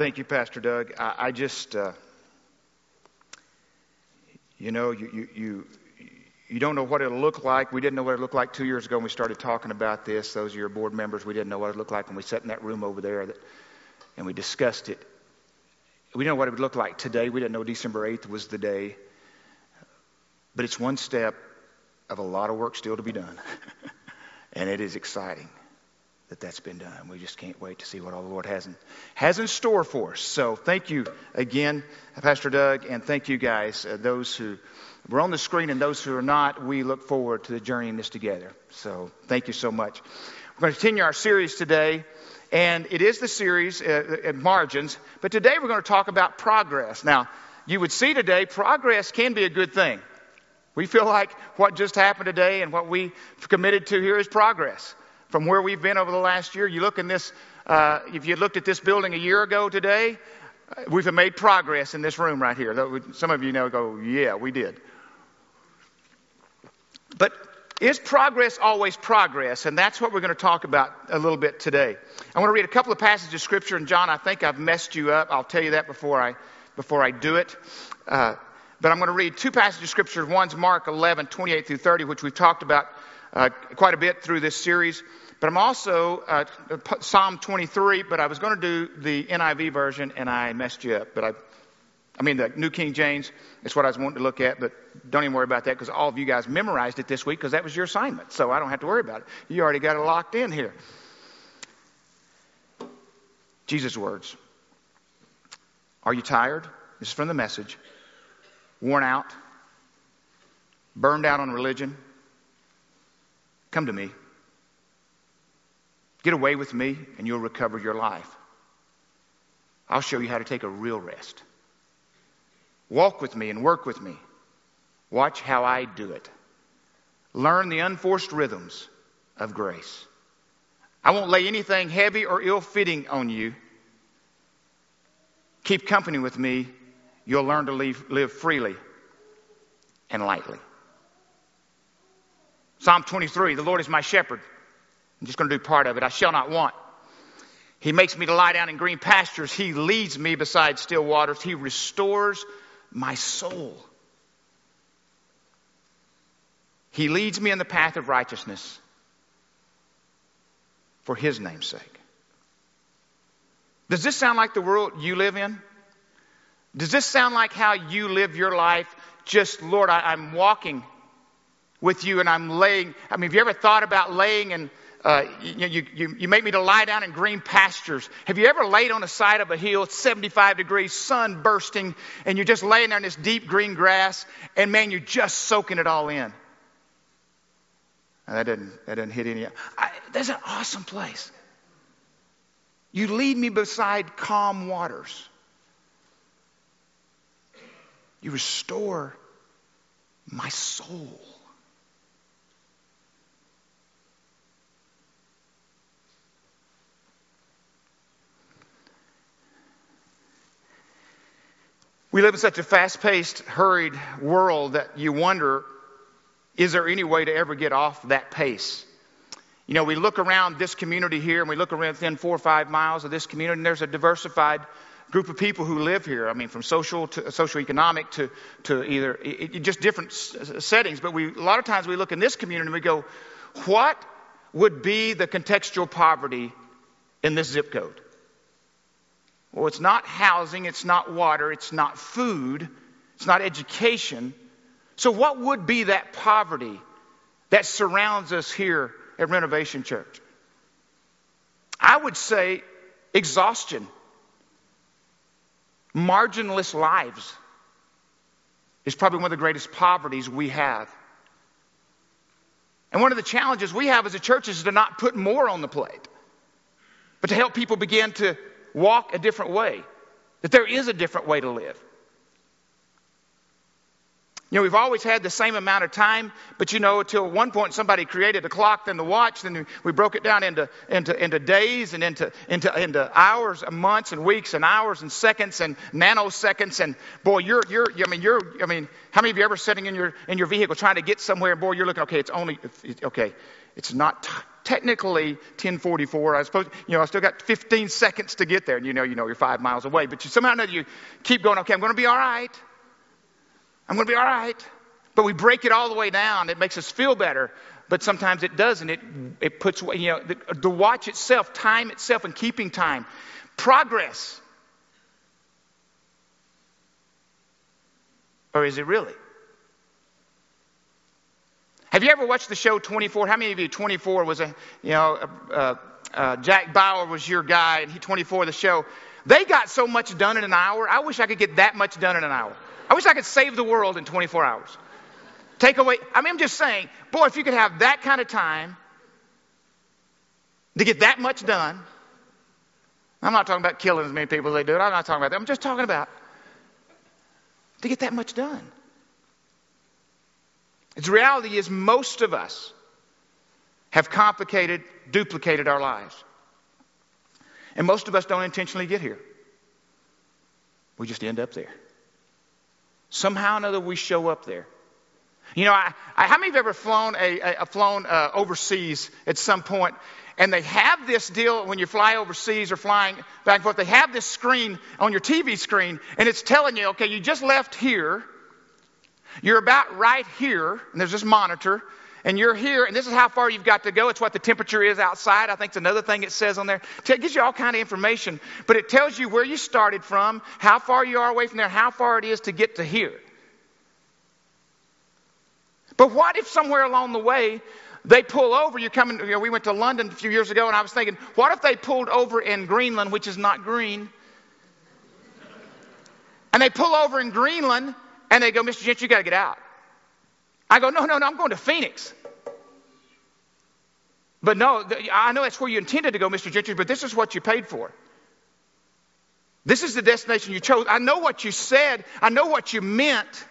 [0.00, 0.94] Thank you, Pastor Doug.
[0.98, 1.92] I, I just, uh,
[4.56, 5.66] you know, you, you, you,
[6.48, 7.70] you don't know what it'll look like.
[7.70, 10.06] We didn't know what it looked like two years ago when we started talking about
[10.06, 10.32] this.
[10.32, 12.40] Those of your board members, we didn't know what it looked like when we sat
[12.40, 13.36] in that room over there that,
[14.16, 15.06] and we discussed it.
[16.14, 17.28] We didn't know what it would look like today.
[17.28, 18.96] We didn't know December 8th was the day.
[20.56, 21.34] But it's one step
[22.08, 23.38] of a lot of work still to be done.
[24.54, 25.50] and it is exciting
[26.30, 27.08] that that's been done.
[27.08, 28.76] We just can't wait to see what all the Lord has in,
[29.14, 30.20] has in store for us.
[30.20, 31.04] So thank you
[31.34, 31.82] again,
[32.22, 34.56] Pastor Doug, and thank you guys, uh, those who
[35.08, 36.64] were on the screen and those who are not.
[36.64, 38.52] We look forward to the journey in this together.
[38.70, 40.00] So thank you so much.
[40.56, 42.04] We're going to continue our series today,
[42.52, 46.38] and it is the series uh, at Margins, but today we're going to talk about
[46.38, 47.02] progress.
[47.02, 47.28] Now,
[47.66, 49.98] you would see today, progress can be a good thing.
[50.76, 53.10] We feel like what just happened today and what we
[53.48, 54.94] committed to here is progress
[55.30, 56.66] from where we've been over the last year.
[56.66, 57.32] You look in this,
[57.66, 60.18] uh, if you looked at this building a year ago today,
[60.76, 63.00] uh, we've made progress in this room right here.
[63.14, 64.80] Some of you know, go, yeah, we did.
[67.16, 67.32] But
[67.80, 69.66] is progress always progress?
[69.66, 71.96] And that's what we're going to talk about a little bit today.
[72.34, 74.58] I want to read a couple of passages of scripture, and John, I think I've
[74.58, 75.28] messed you up.
[75.30, 76.34] I'll tell you that before I
[76.76, 77.56] before I do it.
[78.06, 78.36] Uh,
[78.80, 80.24] but I'm going to read two passages of scripture.
[80.24, 82.86] One's Mark 11, 28 through 30, which we've talked about
[83.32, 85.02] uh, quite a bit through this series.
[85.40, 86.44] But I'm also uh,
[87.00, 90.96] Psalm 23, but I was going to do the NIV version and I messed you
[90.96, 91.08] up.
[91.14, 91.32] But I,
[92.18, 93.32] I mean the New King James.
[93.64, 94.72] is what I was wanting to look at, but
[95.10, 97.52] don't even worry about that because all of you guys memorized it this week because
[97.52, 98.32] that was your assignment.
[98.32, 99.26] So I don't have to worry about it.
[99.48, 100.74] You already got it locked in here.
[103.66, 104.36] Jesus' words.
[106.02, 106.66] Are you tired?
[106.98, 107.78] This is from the message.
[108.82, 109.32] Worn out?
[110.94, 111.96] Burned out on religion?
[113.70, 114.10] Come to me.
[116.22, 118.28] Get away with me and you'll recover your life.
[119.88, 121.42] I'll show you how to take a real rest.
[122.88, 124.16] Walk with me and work with me.
[125.10, 126.28] Watch how I do it.
[127.32, 128.88] Learn the unforced rhythms
[129.36, 130.06] of grace.
[131.02, 133.54] I won't lay anything heavy or ill fitting on you.
[135.64, 136.68] Keep company with me.
[137.24, 138.76] You'll learn to live, live freely
[140.10, 140.58] and lightly.
[142.80, 144.40] Psalm 23 The Lord is my shepherd.
[145.20, 146.02] I'm just going to do part of it.
[146.02, 146.74] I shall not want.
[147.78, 149.52] He makes me to lie down in green pastures.
[149.52, 151.40] He leads me beside still waters.
[151.40, 152.44] He restores
[152.92, 153.76] my soul.
[156.90, 158.78] He leads me in the path of righteousness
[161.02, 162.00] for his name's sake.
[163.88, 165.58] Does this sound like the world you live in?
[166.76, 168.94] Does this sound like how you live your life?
[169.24, 170.84] Just, Lord, I, am walking
[171.80, 172.94] with you and I'm laying.
[173.10, 174.70] I mean, have you ever thought about laying and
[175.02, 178.08] uh, you, you, you, make me to lie down in green pastures.
[178.26, 181.94] Have you ever laid on the side of a hill, it's 75 degrees, sun bursting,
[182.26, 185.78] and you're just laying there in this deep green grass, and man, you're just soaking
[185.78, 186.32] it all in?
[188.26, 189.46] And that didn't, that didn't hit any.
[189.78, 191.32] I, that's an awesome place.
[192.92, 195.28] You lead me beside calm waters.
[198.20, 199.16] You restore
[200.30, 201.18] my soul.
[212.12, 215.64] We live in such a fast paced, hurried world that you wonder
[216.56, 218.84] is there any way to ever get off that pace?
[219.66, 222.38] You know, we look around this community here and we look around within four or
[222.38, 224.60] five miles of this community, and there's a diversified
[225.12, 226.28] group of people who live here.
[226.28, 228.30] I mean, from social to uh, social economic to,
[228.64, 230.98] to either it, just different uh, settings.
[230.98, 233.04] But we, a lot of times we look in this community and we go,
[233.66, 233.96] what
[234.52, 236.52] would be the contextual poverty
[237.22, 238.00] in this zip code?
[239.52, 242.68] Well, it's not housing, it's not water, it's not food,
[243.16, 244.32] it's not education.
[244.96, 246.78] So, what would be that poverty
[247.50, 250.20] that surrounds us here at Renovation Church?
[251.80, 252.62] I would say
[253.12, 253.88] exhaustion,
[255.94, 257.34] marginless lives
[258.84, 260.88] is probably one of the greatest poverties we have.
[262.92, 265.48] And one of the challenges we have as a church is to not put more
[265.48, 266.08] on the plate,
[267.20, 268.36] but to help people begin to
[268.74, 269.82] walk a different way,
[270.42, 271.80] that there is a different way to live.
[274.50, 277.52] You know, we've always had the same amount of time, but you know, until one
[277.52, 281.16] point somebody created a clock, then the watch, then we broke it down into, into,
[281.16, 285.60] into days and into, into, into hours and months and weeks and hours and seconds
[285.60, 286.80] and nanoseconds.
[286.80, 289.86] And boy, you're, you're, I mean, you're, I mean, how many of you ever sitting
[289.86, 292.30] in your, in your vehicle trying to get somewhere and boy, you're looking, okay, it's
[292.30, 292.58] only,
[293.04, 293.32] okay,
[293.80, 294.30] it's not t-
[294.62, 296.36] technically 1044.
[296.36, 298.76] I suppose, you know, I still got 15 seconds to get there.
[298.76, 300.84] And you know, you know, you're five miles away, but you somehow know you
[301.22, 302.54] keep going, okay, I'm going to be all right.
[303.88, 304.66] I'm going to be all right.
[305.14, 306.50] But we break it all the way down.
[306.50, 307.50] It makes us feel better.
[307.88, 308.90] But sometimes it doesn't.
[308.90, 309.00] It,
[309.40, 313.06] it puts, you know, the, the watch itself, time itself, and keeping time.
[313.56, 314.38] Progress.
[318.52, 319.14] Or is it really?
[321.90, 323.26] Have you ever watched the show 24?
[323.26, 325.74] How many of you 24 was a, you know, uh,
[326.14, 328.84] uh, Jack Bauer was your guy and he 24 the show.
[329.26, 330.88] They got so much done in an hour.
[330.88, 332.56] I wish I could get that much done in an hour.
[332.88, 334.76] I wish I could save the world in 24 hours.
[335.58, 338.28] Take away, I mean, I'm just saying, boy, if you could have that kind of
[338.28, 338.76] time
[340.78, 341.80] to get that much done,
[343.20, 344.74] I'm not talking about killing as many people as they do.
[344.74, 345.36] I'm not talking about that.
[345.36, 346.08] I'm just talking about
[347.82, 348.62] to get that much done.
[350.96, 352.72] Its reality is most of us
[353.90, 356.24] have complicated, duplicated our lives.
[357.76, 359.18] And most of us don't intentionally get here.
[360.98, 361.72] We just end up there.
[363.10, 364.66] Somehow or another, we show up there.
[365.54, 369.10] You know, I, I, how many you ever flown a, a, a flown uh, overseas
[369.26, 369.96] at some point,
[370.38, 373.76] and they have this deal when you fly overseas or flying back and forth.
[373.76, 377.42] They have this screen on your TV screen, and it's telling you, okay, you just
[377.42, 378.22] left here,
[379.42, 381.82] you're about right here, and there's this monitor,
[382.24, 384.08] and you're here, and this is how far you've got to go.
[384.08, 385.48] It's what the temperature is outside.
[385.48, 386.82] I think it's another thing it says on there.
[387.08, 390.42] It gives you all kind of information, but it tells you where you started from,
[390.58, 393.18] how far you are away from there, how far it is to get to here.
[395.96, 397.60] But what if somewhere along the way
[398.04, 398.78] they pull over?
[398.78, 399.18] You're coming.
[399.20, 401.52] You know, we went to London a few years ago, and I was thinking, what
[401.52, 404.08] if they pulled over in Greenland, which is not green?
[406.52, 407.94] And they pull over in Greenland,
[408.30, 408.82] and they go, Mr.
[408.82, 409.58] Gent, you got to get out.
[410.70, 412.14] I go, no, no, no, I'm going to Phoenix.
[414.42, 416.50] But no, I know that's where you intended to go, Mr.
[416.50, 417.92] Gentry, but this is what you paid for.
[419.66, 420.86] This is the destination you chose.
[420.88, 423.44] I know what you said, I know what you meant.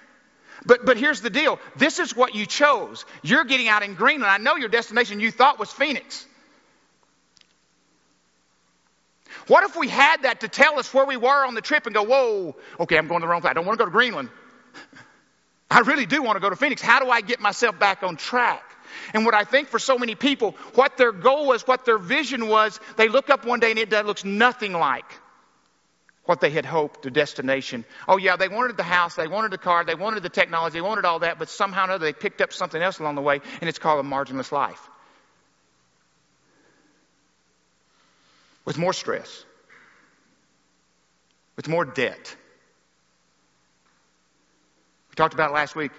[0.66, 1.58] But, but here's the deal.
[1.78, 3.06] This is what you chose.
[3.22, 4.30] You're getting out in Greenland.
[4.30, 6.26] I know your destination you thought was Phoenix.
[9.48, 11.96] What if we had that to tell us where we were on the trip and
[11.96, 13.52] go, whoa, okay, I'm going the wrong place.
[13.52, 14.30] I don't want to go to Greenland.
[15.70, 16.82] I really do want to go to Phoenix.
[16.82, 18.64] How do I get myself back on track?
[19.14, 22.48] And what I think for so many people, what their goal was, what their vision
[22.48, 25.06] was, they look up one day and it looks nothing like
[26.30, 27.84] what they had hoped, the destination.
[28.08, 30.82] Oh, yeah, they wanted the house, they wanted the car, they wanted the technology, they
[30.82, 33.42] wanted all that, but somehow or another they picked up something else along the way,
[33.62, 34.80] and it's called a marginless life.
[38.64, 39.44] With more stress,
[41.56, 42.36] with more debt,
[45.20, 45.92] talked about last week.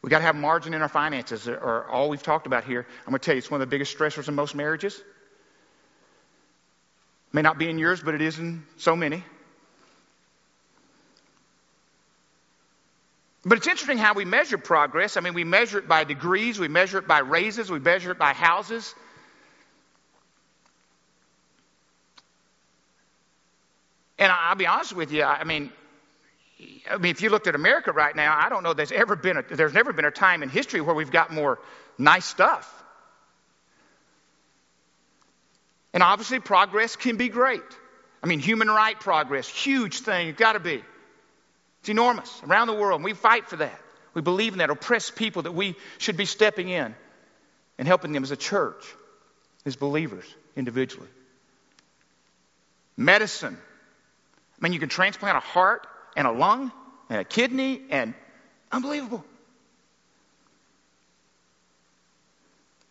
[0.00, 2.86] We got to have margin in our finances, or all we've talked about here.
[3.06, 5.00] I'm going to tell you, it's one of the biggest stressors in most marriages.
[7.30, 9.22] May not be in yours, but it is in so many.
[13.44, 15.18] But it's interesting how we measure progress.
[15.18, 18.18] I mean, we measure it by degrees, we measure it by raises, we measure it
[18.18, 18.94] by houses.
[24.18, 25.70] And I'll be honest with you, I mean,
[26.90, 29.38] I mean, if you looked at America right now, I don't know there's ever been
[29.38, 31.58] a, there's never been a time in history where we've got more
[31.98, 32.70] nice stuff.
[35.92, 37.62] And obviously, progress can be great.
[38.22, 40.82] I mean, human right progress, huge thing, it's got to be.
[41.80, 43.80] It's enormous around the world, and we fight for that.
[44.14, 44.70] We believe in that.
[44.70, 46.94] Oppressed people that we should be stepping in
[47.78, 48.84] and helping them as a church,
[49.66, 50.24] as believers,
[50.56, 51.08] individually.
[52.96, 53.58] Medicine.
[54.58, 56.72] I mean, you can transplant a heart and a lung
[57.08, 58.14] and a kidney and
[58.70, 59.24] unbelievable.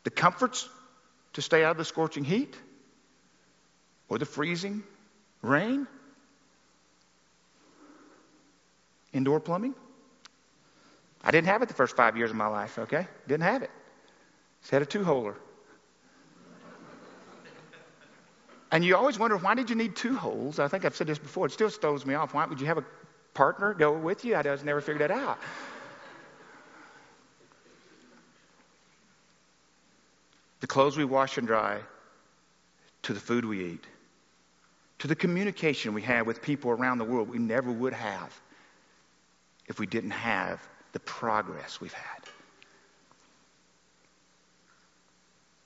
[0.03, 0.67] The comforts
[1.33, 2.55] to stay out of the scorching heat
[4.09, 4.83] or the freezing
[5.41, 5.87] rain.
[9.13, 9.75] Indoor plumbing.
[11.23, 13.07] I didn't have it the first five years of my life, okay?
[13.27, 13.71] Didn't have it.
[14.61, 15.35] Just had a two holer.
[18.71, 20.57] And you always wonder, why did you need two holes?
[20.57, 21.45] I think I've said this before.
[21.45, 22.33] It still throws me off.
[22.33, 22.85] Why would you have a
[23.33, 24.35] partner go with you?
[24.35, 25.39] I just never figured that out.
[30.59, 31.79] The clothes we wash and dry,
[33.01, 33.83] to the food we eat,
[34.99, 38.33] to the communication we have with people around the world we never would have
[39.67, 42.23] if we didn't have the progress we've had.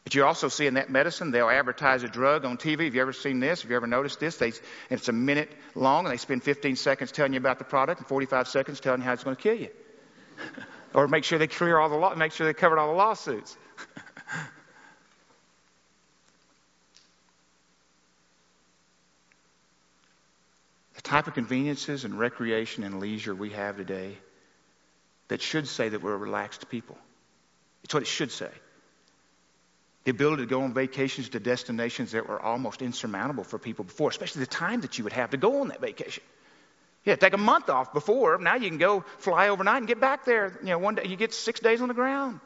[0.07, 2.85] But you also see in that medicine, they'll advertise a drug on TV.
[2.85, 3.63] Have you ever seen this?
[3.63, 4.37] Have you ever noticed this?
[4.37, 4.53] They,
[4.89, 8.07] it's a minute long, and they spend 15 seconds telling you about the product and
[8.07, 9.67] 45 seconds telling you how it's going to kill you.
[10.93, 13.57] or make sure they clear all the law, make sure they covered all the lawsuits.
[20.95, 24.17] the type of conveniences and recreation and leisure we have today
[25.27, 26.97] that should say that we're a relaxed people.
[27.83, 28.51] It's what it should say
[30.07, 34.09] the ability to go on vacations to destinations that were almost insurmountable for people before,
[34.09, 36.23] especially the time that you would have to go on that vacation.
[37.03, 38.37] Yeah, take a month off before.
[38.37, 40.57] Now you can go fly overnight and get back there.
[40.61, 42.39] You know, one day you get six days on the ground.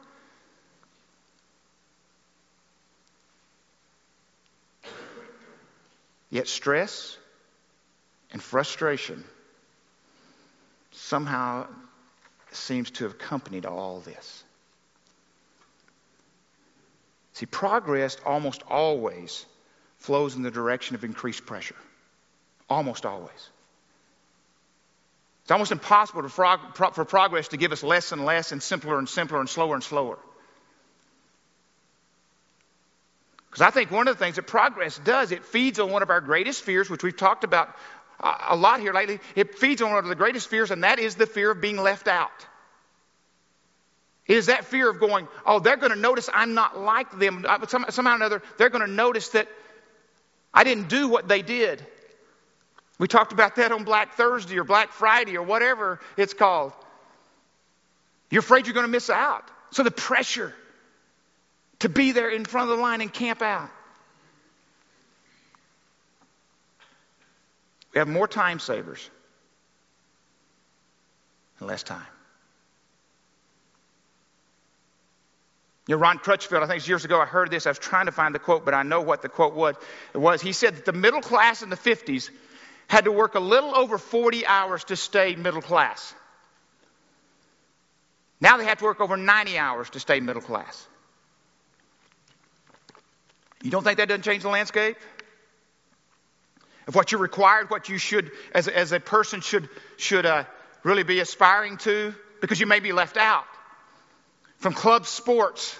[6.30, 7.16] Yet stress
[8.32, 9.22] and frustration
[10.90, 11.68] somehow
[12.50, 14.42] seems to have accompanied all this.
[17.34, 19.46] See, progress almost always
[19.98, 21.76] flows in the direction of increased pressure.
[22.68, 23.50] Almost always.
[25.42, 29.40] It's almost impossible for progress to give us less and less and simpler and simpler
[29.40, 30.18] and slower and slower.
[33.50, 36.10] Because I think one of the things that progress does, it feeds on one of
[36.10, 37.74] our greatest fears, which we've talked about
[38.20, 39.20] a lot here lately.
[39.34, 41.76] It feeds on one of the greatest fears, and that is the fear of being
[41.76, 42.30] left out.
[44.26, 47.44] It is that fear of going, oh, they're going to notice I'm not like them.
[47.66, 49.48] Somehow or another, they're going to notice that
[50.54, 51.84] I didn't do what they did.
[52.98, 56.72] We talked about that on Black Thursday or Black Friday or whatever it's called.
[58.30, 59.44] You're afraid you're going to miss out.
[59.72, 60.54] So the pressure
[61.80, 63.70] to be there in front of the line and camp out.
[67.92, 69.10] We have more time savers
[71.58, 72.06] and less time.
[75.92, 77.66] You know, Ron Crutchfield, I think years ago I heard this.
[77.66, 79.74] I was trying to find the quote, but I know what the quote was.
[80.14, 82.30] Was he said that the middle class in the 50s
[82.88, 86.14] had to work a little over 40 hours to stay middle class.
[88.40, 90.88] Now they have to work over 90 hours to stay middle class.
[93.62, 94.96] You don't think that doesn't change the landscape?
[96.86, 99.68] Of what you're required, what you should, as, as a person, should,
[99.98, 100.44] should uh,
[100.84, 103.44] really be aspiring to, because you may be left out
[104.62, 105.76] from club sports.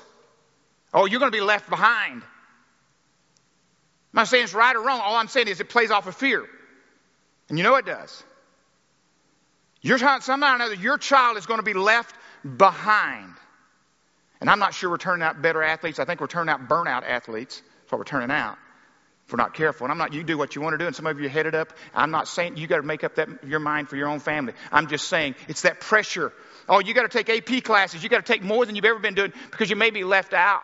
[0.92, 2.22] Oh, you're going to be left behind.
[2.22, 2.22] I'm
[4.12, 5.00] not saying it's right or wrong.
[5.02, 6.44] All I'm saying is it plays off of fear.
[7.48, 8.22] And you know it does.
[9.80, 12.14] Your child, somehow or another, your child is going to be left
[12.56, 13.32] behind.
[14.40, 15.98] And I'm not sure we're turning out better athletes.
[15.98, 17.60] I think we're turning out burnout athletes.
[17.60, 18.58] That's what we're turning out
[19.24, 19.84] if we're not careful.
[19.86, 21.30] And I'm not, you do what you want to do, and some of you are
[21.30, 21.72] headed up.
[21.94, 24.52] I'm not saying you got to make up that, your mind for your own family.
[24.70, 26.32] I'm just saying it's that pressure
[26.68, 28.02] Oh, you got to take AP classes.
[28.02, 30.32] You got to take more than you've ever been doing because you may be left
[30.32, 30.62] out.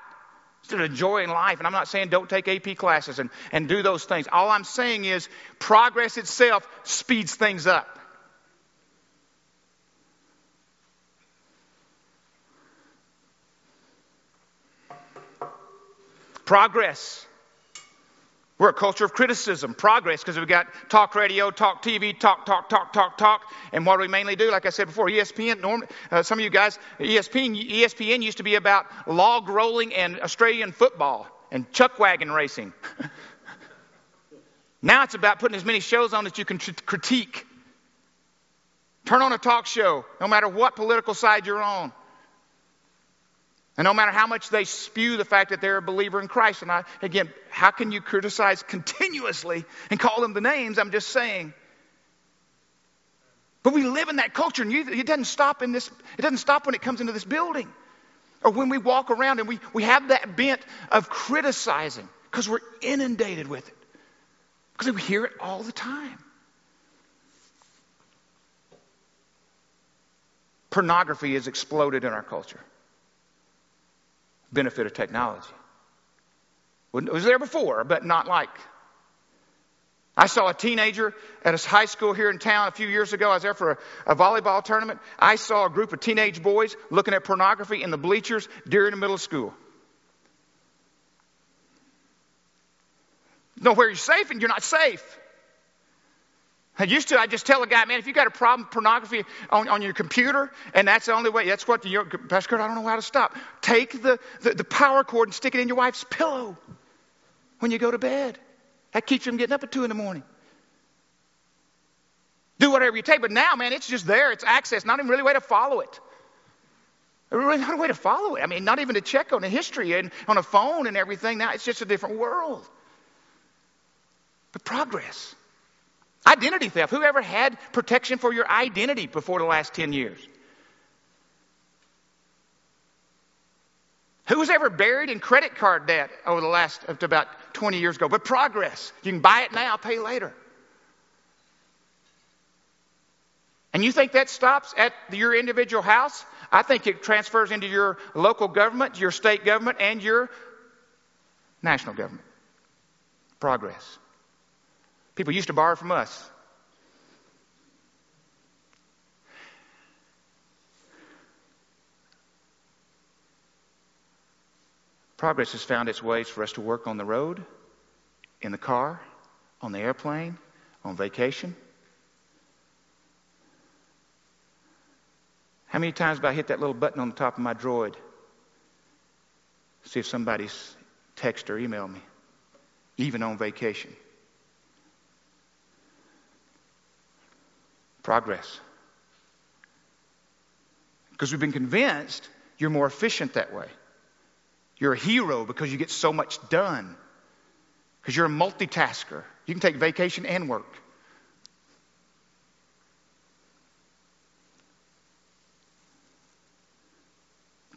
[0.62, 1.58] Instead of enjoying life.
[1.58, 4.26] And I'm not saying don't take AP classes and, and do those things.
[4.30, 5.28] All I'm saying is
[5.58, 7.98] progress itself speeds things up.
[16.44, 17.27] Progress
[18.58, 22.68] we're a culture of criticism, progress, because we've got talk radio, talk TV, talk, talk,
[22.68, 23.42] talk, talk, talk.
[23.72, 24.50] And what do we mainly do?
[24.50, 28.42] Like I said before, ESPN, norm, uh, some of you guys, ESPN, ESPN used to
[28.42, 32.72] be about log rolling and Australian football and chuck wagon racing.
[34.82, 37.46] now it's about putting as many shows on that you can tr- critique.
[39.04, 41.92] Turn on a talk show, no matter what political side you're on.
[43.78, 46.62] And no matter how much they spew the fact that they're a believer in Christ,
[46.62, 50.80] and I, again, how can you criticize continuously and call them the names?
[50.80, 51.54] I'm just saying.
[53.62, 55.88] But we live in that culture, and you, it doesn't stop in this.
[56.18, 57.68] It doesn't stop when it comes into this building,
[58.42, 62.58] or when we walk around and we, we have that bent of criticizing because we're
[62.82, 63.76] inundated with it,
[64.76, 66.18] because we hear it all the time.
[70.70, 72.60] Pornography has exploded in our culture
[74.52, 75.48] benefit of technology.
[76.94, 78.48] It was there before, but not like.
[80.16, 81.14] I saw a teenager
[81.44, 83.30] at a high school here in town a few years ago.
[83.30, 83.72] I was there for
[84.06, 84.98] a, a, volleyball tournament.
[85.16, 88.96] I saw a group of teenage boys looking at pornography in the bleachers during the
[88.96, 89.54] middle school.
[93.60, 95.20] Nowhere you're safe and you're not safe.
[96.78, 99.24] I used to, I just tell a guy, man, if you got a problem pornography
[99.50, 101.96] on, on your computer, and that's the only way, that's what the,
[102.28, 103.36] Pastor Kurt, I don't know how to stop.
[103.60, 106.56] Take the, the, the power cord and stick it in your wife's pillow
[107.58, 108.38] when you go to bed.
[108.92, 110.22] That keeps you from getting up at 2 in the morning.
[112.60, 114.30] Do whatever you take, but now, man, it's just there.
[114.30, 116.00] It's access, not even really a way to follow it.
[117.30, 118.42] Really not a way to follow it.
[118.42, 121.38] I mean, not even to check on the history and on a phone and everything.
[121.38, 122.66] Now it's just a different world.
[124.52, 125.34] But progress.
[126.26, 126.92] Identity theft.
[126.92, 130.18] Who ever had protection for your identity before the last 10 years?
[134.28, 137.78] Who was ever buried in credit card debt over the last up to about 20
[137.78, 138.08] years ago?
[138.08, 138.92] But progress.
[139.02, 140.34] You can buy it now, pay later.
[143.72, 146.24] And you think that stops at your individual house?
[146.50, 150.28] I think it transfers into your local government, your state government, and your
[151.62, 152.24] national government.
[153.40, 153.98] Progress.
[155.18, 156.30] People used to borrow from us.
[165.16, 167.44] Progress has found its ways for us to work on the road,
[168.42, 169.00] in the car,
[169.60, 170.38] on the airplane,
[170.84, 171.56] on vacation.
[175.66, 177.96] How many times have I hit that little button on the top of my droid?
[179.82, 180.76] See if somebody's
[181.16, 182.02] text or emailed me,
[182.98, 183.90] even on vacation.
[188.08, 188.58] Progress.
[191.12, 193.66] Because we've been convinced you're more efficient that way.
[194.78, 196.96] You're a hero because you get so much done.
[198.00, 199.24] Because you're a multitasker.
[199.44, 200.74] You can take vacation and work.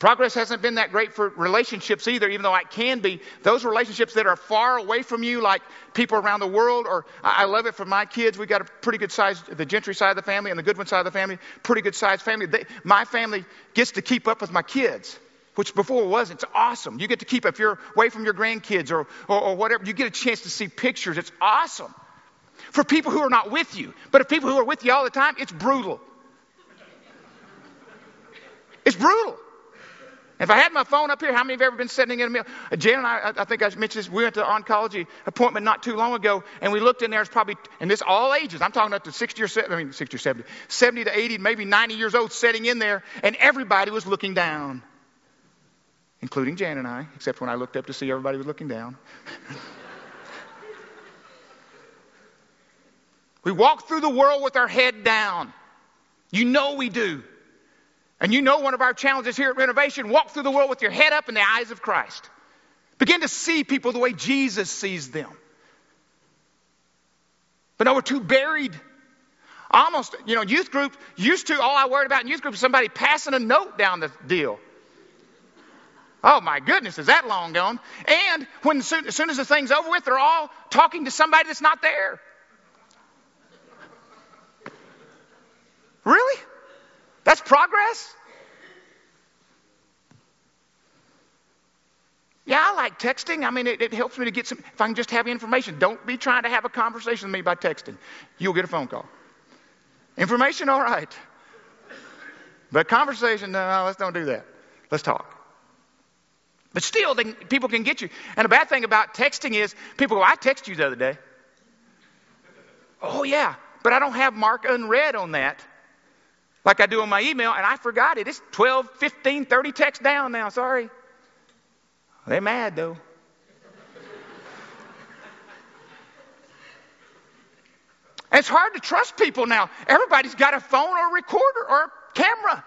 [0.02, 3.22] Progress hasn't been that great for relationships either, even though it can be.
[3.44, 5.62] Those relationships that are far away from you, like
[5.94, 8.36] people around the world, or I love it for my kids.
[8.36, 10.88] We've got a pretty good size, the Gentry side of the family and the Goodwin
[10.88, 12.48] side of the family, pretty good sized family.
[12.48, 15.20] They, my family gets to keep up with my kids
[15.54, 16.42] which before wasn't.
[16.42, 17.00] It's awesome.
[17.00, 19.94] You get to keep, if you're away from your grandkids or, or, or, whatever, you
[19.94, 21.20] get a chance to see pictures.
[21.20, 21.94] It's awesome.
[22.72, 23.94] For people who are not with you.
[24.10, 26.02] But if people who are with you all the time, it's brutal.
[28.84, 29.38] It's brutal.
[30.42, 32.28] If I had my phone up here, how many have you ever been sitting in
[32.28, 32.44] a meal?
[32.78, 35.96] Jan and I, I think I mentioned this, we went to oncology appointment not too
[35.96, 38.94] long ago, and we looked in there, it's probably, and this all ages, I'm talking
[38.94, 41.96] up to 60 or 70, I mean 60 or 70, 70 to 80, maybe 90
[41.96, 44.84] years old sitting in there, and everybody was looking down
[46.22, 48.96] including Jan and I, except when I looked up to see everybody was looking down.
[53.44, 55.52] we walk through the world with our head down.
[56.32, 57.24] You know we do.
[58.22, 60.84] And you know one of our challenges here at Renovation walk through the world with
[60.84, 62.30] your head up in the eyes of Christ.
[63.00, 65.30] Begin to see people the way Jesus sees them.
[67.80, 68.80] But no, we're too buried.
[69.72, 72.60] Almost, you know, youth group used to, all I worried about in youth group is
[72.60, 74.60] somebody passing a note down the deal.
[76.24, 77.80] Oh my goodness, is that long gone?
[78.06, 81.48] And when soon, as soon as the thing's over with, they're all talking to somebody
[81.48, 82.22] that's not there.
[86.04, 86.42] Really?
[87.32, 88.14] That's progress?
[92.44, 93.46] Yeah, I like texting.
[93.46, 95.80] I mean, it, it, helps me to get some, if I can just have information.
[95.80, 97.96] Don't be trying to have a conversation with me by texting.
[98.38, 99.06] You'll get a phone call.
[100.18, 101.18] Information, all right.
[102.70, 104.46] But conversation, no, no let's don't do that.
[104.92, 105.34] Let's talk.
[106.74, 108.10] But still, they, people can get you.
[108.36, 111.18] And the bad thing about texting is people go, I texted you the other day.
[113.02, 115.66] Oh, yeah, but I don't have mark unread on that
[116.64, 118.28] like I do on my email, and I forgot it.
[118.28, 120.50] It's 12, 15, 30 texts down now.
[120.50, 120.90] Sorry.
[122.28, 122.98] They're mad, though.
[128.34, 129.70] It's hard to trust people now.
[129.88, 132.64] Everybody's got a phone or a recorder or a camera.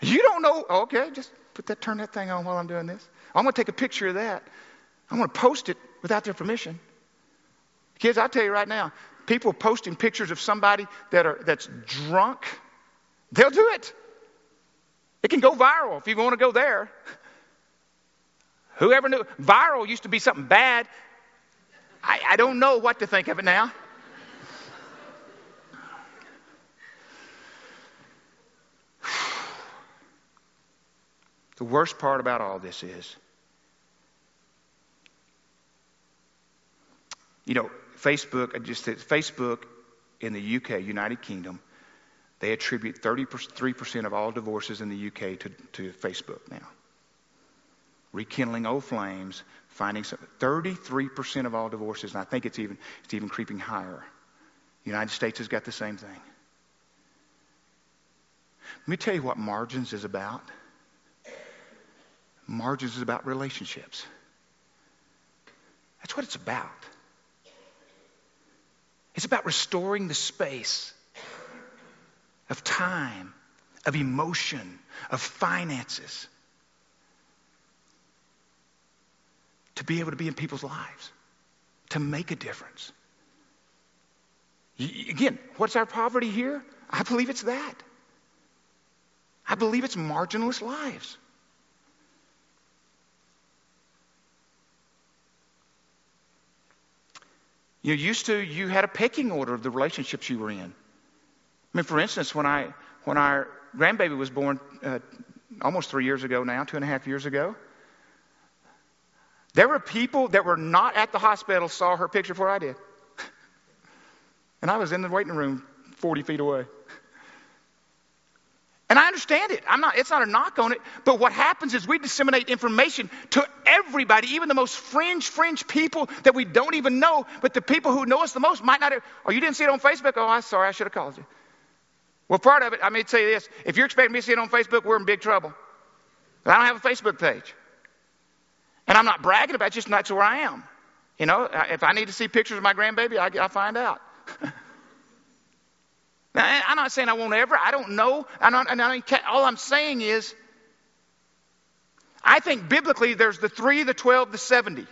[0.00, 0.64] You don't know.
[0.68, 3.08] Okay, just put that, turn that thing on while I'm doing this.
[3.34, 4.42] I'm going to take a picture of that.
[5.10, 6.80] I'm going to post it without their permission.
[7.98, 8.92] Kids, I'll tell you right now,
[9.26, 12.44] people posting pictures of somebody that are, that's drunk,
[13.32, 13.92] they'll do it.
[15.22, 16.90] It can go viral if you want to go there.
[18.76, 19.24] Whoever knew?
[19.40, 20.88] Viral used to be something bad.
[22.02, 23.72] I, I don't know what to think of it now.
[31.56, 33.14] The worst part about all this is,
[37.44, 37.70] you know,
[38.02, 39.64] Facebook, just Facebook
[40.20, 41.60] in the UK, United Kingdom,
[42.40, 46.66] they attribute 33% of all divorces in the UK to, to Facebook now.
[48.12, 53.14] Rekindling old flames, finding some, 33% of all divorces, and I think it's even, it's
[53.14, 54.04] even creeping higher.
[54.84, 56.20] The United States has got the same thing.
[58.80, 60.42] Let me tell you what margins is about.
[62.46, 64.04] Margins is about relationships.
[66.00, 66.68] That's what it's about.
[69.14, 70.92] It's about restoring the space
[72.48, 73.34] of time
[73.84, 74.78] of emotion,
[75.10, 76.28] of finances,
[79.76, 81.10] to be able to be in people's lives,
[81.90, 82.92] to make a difference.
[84.78, 86.62] Again, what's our poverty here?
[86.88, 87.74] I believe it's that.
[89.48, 91.18] I believe it's marginless lives.
[97.82, 100.72] You used to, you had a pecking order of the relationships you were in.
[101.74, 102.72] I mean, for instance, when I
[103.04, 105.00] when our grandbaby was born uh,
[105.60, 107.56] almost three years ago now, two and a half years ago,
[109.54, 112.76] there were people that were not at the hospital saw her picture before I did.
[114.62, 115.64] and I was in the waiting room
[115.96, 116.64] 40 feet away.
[118.92, 119.64] And I understand it.
[119.66, 120.78] I'm not, it's not a knock on it.
[121.06, 126.10] But what happens is we disseminate information to everybody, even the most fringe, fringe people
[126.24, 127.24] that we don't even know.
[127.40, 129.64] But the people who know us the most might not have, oh, you didn't see
[129.64, 130.12] it on Facebook?
[130.16, 131.24] Oh, I'm sorry, I should have called you.
[132.28, 134.32] Well, part of it, I may tell you this if you're expecting me to see
[134.32, 135.54] it on Facebook, we're in big trouble.
[136.44, 137.54] I don't have a Facebook page.
[138.86, 140.64] And I'm not bragging about it, just that's where I am.
[141.18, 144.02] You know, if I need to see pictures of my grandbaby, I, I find out.
[146.34, 147.56] Now, I'm not saying I won't ever.
[147.56, 148.26] I don't know.
[148.40, 150.34] I don't, I all I'm saying is,
[152.24, 154.86] I think biblically there's the three, the 12, the 70.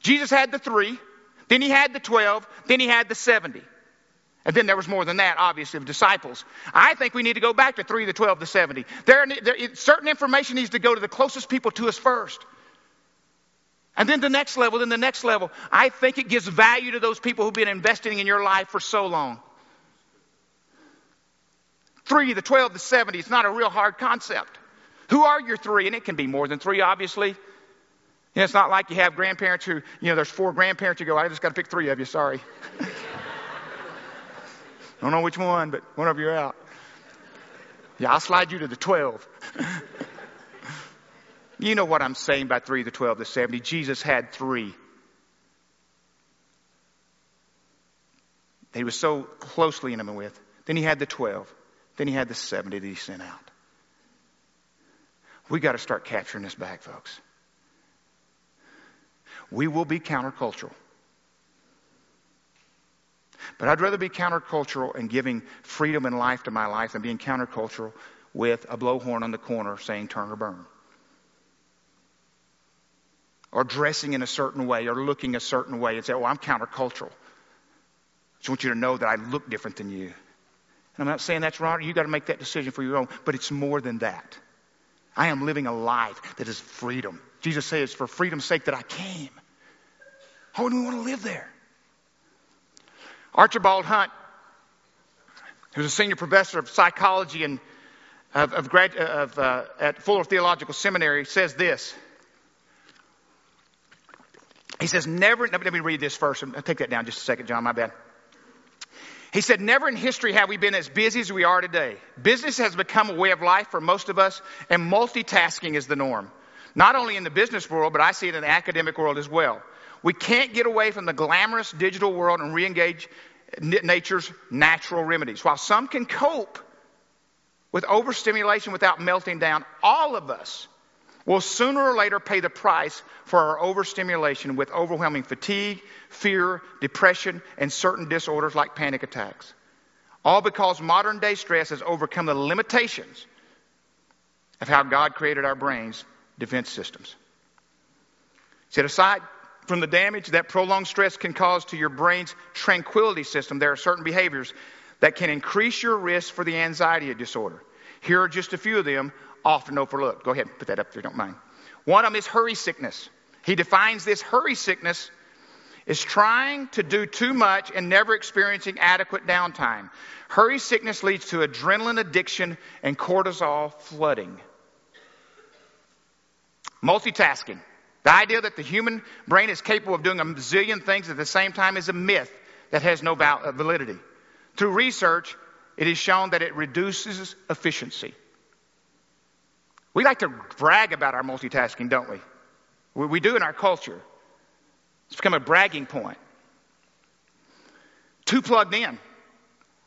[0.00, 0.98] Jesus had the three,
[1.48, 3.62] then he had the 12, then he had the 70.
[4.44, 6.44] And then there was more than that, obviously, of disciples.
[6.72, 8.84] I think we need to go back to 3, the 12, the 70.
[9.04, 12.44] There, there, certain information needs to go to the closest people to us first.
[13.96, 15.50] And then the next level, then the next level.
[15.72, 18.78] I think it gives value to those people who've been investing in your life for
[18.78, 19.40] so long.
[22.06, 23.18] Three, the 12, the 70.
[23.18, 24.58] It's not a real hard concept.
[25.10, 25.86] Who are your three?
[25.86, 27.30] And it can be more than three, obviously.
[27.30, 27.36] You
[28.36, 31.00] know, it's not like you have grandparents who, you know, there's four grandparents.
[31.00, 32.04] You go, I just got to pick three of you.
[32.04, 32.40] Sorry.
[35.00, 36.56] Don't know which one, but one of you out.
[37.98, 39.26] Yeah, I'll slide you to the 12.
[41.58, 43.60] you know what I'm saying by 3, the 12, the 70.
[43.60, 44.74] Jesus had three.
[48.74, 50.38] He was so closely intimate with.
[50.66, 51.52] Then he had the 12.
[51.96, 53.50] Then he had the 70 that he sent out.
[55.48, 57.20] We got to start capturing this back, folks.
[59.50, 60.72] We will be countercultural.
[63.58, 67.18] But I'd rather be countercultural and giving freedom and life to my life than being
[67.18, 67.92] countercultural
[68.34, 70.64] with a blowhorn on the corner saying turn or burn.
[73.52, 76.36] Or dressing in a certain way or looking a certain way and say, oh, I'm
[76.36, 77.10] countercultural.
[77.10, 80.12] I just want you to know that I look different than you.
[80.96, 81.82] And I'm not saying that's wrong.
[81.82, 83.08] You've got to make that decision for your own.
[83.24, 84.38] But it's more than that.
[85.16, 87.20] I am living a life that is freedom.
[87.40, 89.30] Jesus says, for freedom's sake that I came.
[90.52, 91.48] How would we want to live there?
[93.34, 94.10] Archibald Hart,
[95.74, 97.60] who's a senior professor of psychology and
[98.34, 101.94] of, of, grad, of uh, at Fuller Theological Seminary, says this.
[104.80, 106.42] He says, never, let me read this first.
[106.64, 107.92] Take that down just a second, John, my bad.
[109.32, 111.96] He said, Never in history have we been as busy as we are today.
[112.20, 115.96] Business has become a way of life for most of us, and multitasking is the
[115.96, 116.30] norm.
[116.74, 119.28] Not only in the business world, but I see it in the academic world as
[119.28, 119.62] well.
[120.02, 123.08] We can't get away from the glamorous digital world and re engage
[123.60, 125.44] nature's natural remedies.
[125.44, 126.58] While some can cope
[127.72, 130.68] with overstimulation without melting down, all of us
[131.26, 137.42] will sooner or later pay the price for our overstimulation with overwhelming fatigue, fear, depression,
[137.58, 139.52] and certain disorders like panic attacks.
[140.24, 143.26] All because modern day stress has overcome the limitations
[144.60, 146.04] of how God created our brains'
[146.38, 147.14] defense systems.
[148.70, 149.20] Set aside
[149.66, 153.76] from the damage that prolonged stress can cause to your brain's tranquility system, there are
[153.76, 154.54] certain behaviors
[155.00, 157.62] that can increase your risk for the anxiety disorder.
[158.00, 159.12] Here are just a few of them
[159.46, 160.24] often overlooked.
[160.24, 161.36] Go ahead, put that up if you don't mind.
[161.84, 163.08] One of them is hurry sickness.
[163.44, 165.10] He defines this hurry sickness
[165.86, 169.88] as trying to do too much and never experiencing adequate downtime.
[170.28, 174.36] Hurry sickness leads to adrenaline addiction and cortisol flooding.
[176.82, 177.60] Multitasking.
[178.02, 181.26] The idea that the human brain is capable of doing a zillion things at the
[181.26, 182.32] same time is a myth
[182.72, 183.98] that has no uh, validity.
[184.56, 185.36] Through research,
[185.76, 188.14] it is shown that it reduces efficiency.
[189.96, 192.20] We like to brag about our multitasking, don't we?
[192.94, 193.98] We, we do in our culture.
[195.06, 196.18] It's become a bragging point.
[198.26, 198.98] Too plugged in.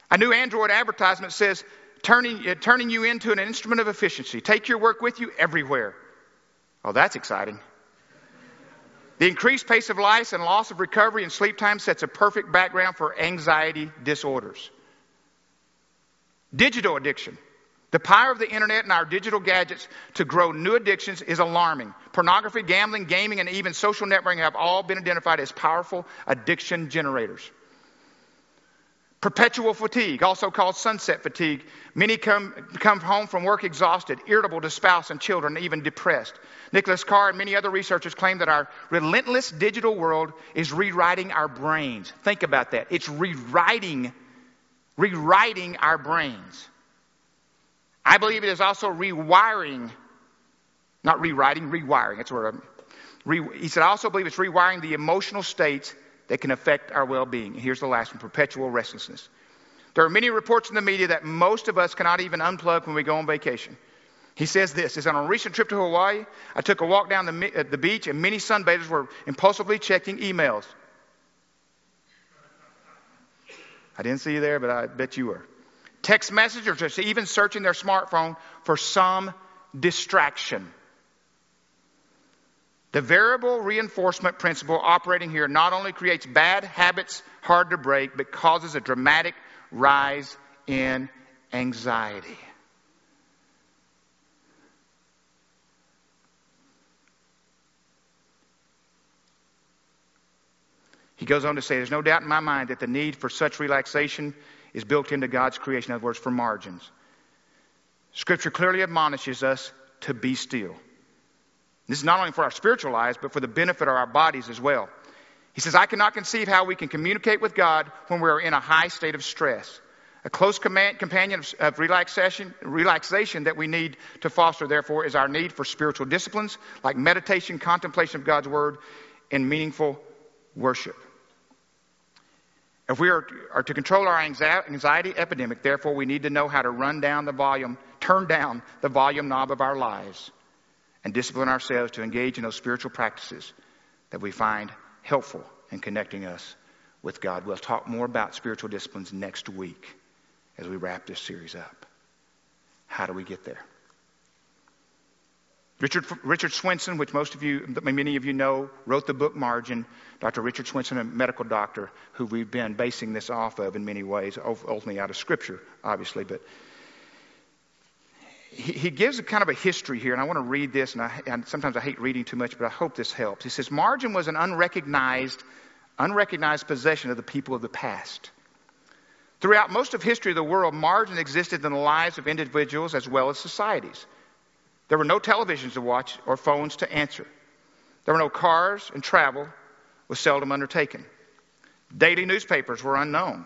[0.09, 1.63] A new Android advertisement says,
[2.01, 4.41] turning, uh, turning you into an instrument of efficiency.
[4.41, 5.93] Take your work with you everywhere.
[6.83, 7.59] Oh, that's exciting.
[9.19, 12.51] The increased pace of life and loss of recovery and sleep time sets a perfect
[12.51, 14.71] background for anxiety disorders.
[16.55, 17.37] Digital addiction.
[17.91, 21.93] The power of the internet and our digital gadgets to grow new addictions is alarming.
[22.13, 27.49] Pornography, gambling, gaming, and even social networking have all been identified as powerful addiction generators.
[29.21, 31.65] Perpetual fatigue, also called sunset fatigue.
[31.93, 36.33] Many come, come home from work exhausted, irritable to spouse and children, even depressed.
[36.71, 41.49] Nicholas Carr and many other researchers claim that our relentless digital world is rewriting our
[41.49, 42.13] brains.
[42.23, 42.87] Think about that.
[42.91, 44.13] It's rewriting,
[44.95, 46.69] rewriting our brains.
[48.09, 49.91] I believe it is also rewiring,
[51.03, 52.17] not rewriting, rewiring.
[52.17, 52.63] That's where I'm,
[53.23, 55.93] re, he said, I also believe it's rewiring the emotional states
[56.27, 57.53] that can affect our well being.
[57.53, 59.29] Here's the last one perpetual restlessness.
[59.93, 62.95] There are many reports in the media that most of us cannot even unplug when
[62.95, 63.77] we go on vacation.
[64.33, 67.27] He says this is on a recent trip to Hawaii, I took a walk down
[67.27, 70.65] the, uh, the beach and many sunbathers were impulsively checking emails.
[73.95, 75.45] I didn't see you there, but I bet you were.
[76.01, 79.33] Text messages or just even searching their smartphone for some
[79.77, 80.71] distraction.
[82.91, 88.31] The variable reinforcement principle operating here not only creates bad habits hard to break, but
[88.31, 89.35] causes a dramatic
[89.71, 90.35] rise
[90.65, 91.09] in
[91.53, 92.37] anxiety.
[101.15, 103.29] He goes on to say, There's no doubt in my mind that the need for
[103.29, 104.33] such relaxation
[104.73, 106.89] is built into God's creation, in other words, for margins.
[108.13, 110.75] Scripture clearly admonishes us to be still.
[111.87, 114.49] This is not only for our spiritual lives, but for the benefit of our bodies
[114.49, 114.89] as well.
[115.53, 118.53] He says, I cannot conceive how we can communicate with God when we are in
[118.53, 119.81] a high state of stress.
[120.23, 125.53] A close companion of relaxation, relaxation that we need to foster, therefore, is our need
[125.53, 128.77] for spiritual disciplines like meditation, contemplation of God's Word,
[129.31, 129.99] and meaningful
[130.55, 130.95] worship.
[132.89, 136.63] If we are, are to control our anxiety epidemic, therefore, we need to know how
[136.63, 140.31] to run down the volume, turn down the volume knob of our lives
[141.03, 143.53] and discipline ourselves to engage in those spiritual practices
[144.09, 144.71] that we find
[145.03, 146.55] helpful in connecting us
[147.03, 147.45] with God.
[147.45, 149.95] We'll talk more about spiritual disciplines next week
[150.57, 151.85] as we wrap this series up.
[152.87, 153.63] How do we get there?
[155.81, 159.85] Richard, Richard Swenson, which most of you, many of you know, wrote the book Margin.
[160.19, 160.41] Dr.
[160.41, 164.37] Richard Swenson, a medical doctor who we've been basing this off of in many ways,
[164.37, 166.41] ultimately out of Scripture, obviously, but
[168.51, 171.03] he, gives a kind of a history here, and I want to read this, and,
[171.03, 173.43] I, and sometimes I hate reading too much, but I hope this helps.
[173.43, 175.41] He says, Margin was an unrecognized,
[175.97, 178.31] unrecognized possession of the people of the past.
[179.39, 183.07] Throughout most of history of the world, margin existed in the lives of individuals as
[183.07, 184.05] well as societies.
[184.89, 187.25] There were no televisions to watch or phones to answer.
[188.05, 189.47] There were no cars, and travel
[190.07, 191.05] was seldom undertaken.
[191.95, 193.45] Daily newspapers were unknown.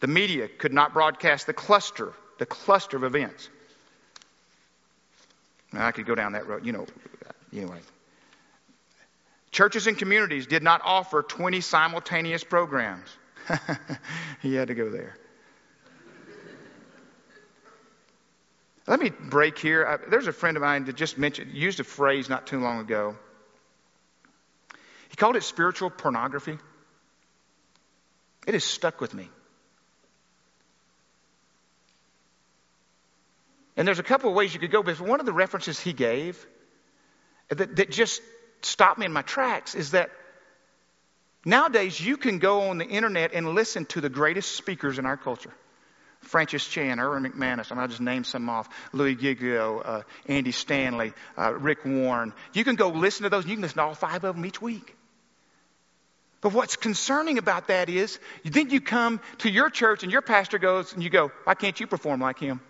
[0.00, 3.48] The media could not broadcast the cluster, the cluster of events.
[5.72, 6.86] Now, I could go down that road, you know,
[7.52, 7.80] anyway.
[9.50, 13.08] Churches and communities did not offer 20 simultaneous programs.
[14.42, 15.16] he had to go there.
[18.86, 19.86] Let me break here.
[19.86, 22.80] I, there's a friend of mine that just mentioned, used a phrase not too long
[22.80, 23.16] ago.
[25.08, 26.58] He called it spiritual pornography.
[28.46, 29.28] It has stuck with me.
[33.76, 35.92] And there's a couple of ways you could go, but one of the references he
[35.92, 36.44] gave
[37.48, 38.22] that, that just
[38.62, 40.10] stopped me in my tracks is that
[41.44, 45.16] nowadays you can go on the internet and listen to the greatest speakers in our
[45.16, 45.52] culture.
[46.26, 48.68] Francis Chan, Erwin McManus, I'm just name some off.
[48.92, 52.32] Louie Giglio, uh, Andy Stanley, uh, Rick Warren.
[52.52, 54.44] You can go listen to those, and you can listen to all five of them
[54.44, 54.96] each week.
[56.40, 60.58] But what's concerning about that is, then you come to your church and your pastor
[60.58, 62.60] goes and you go, why can't you perform like him?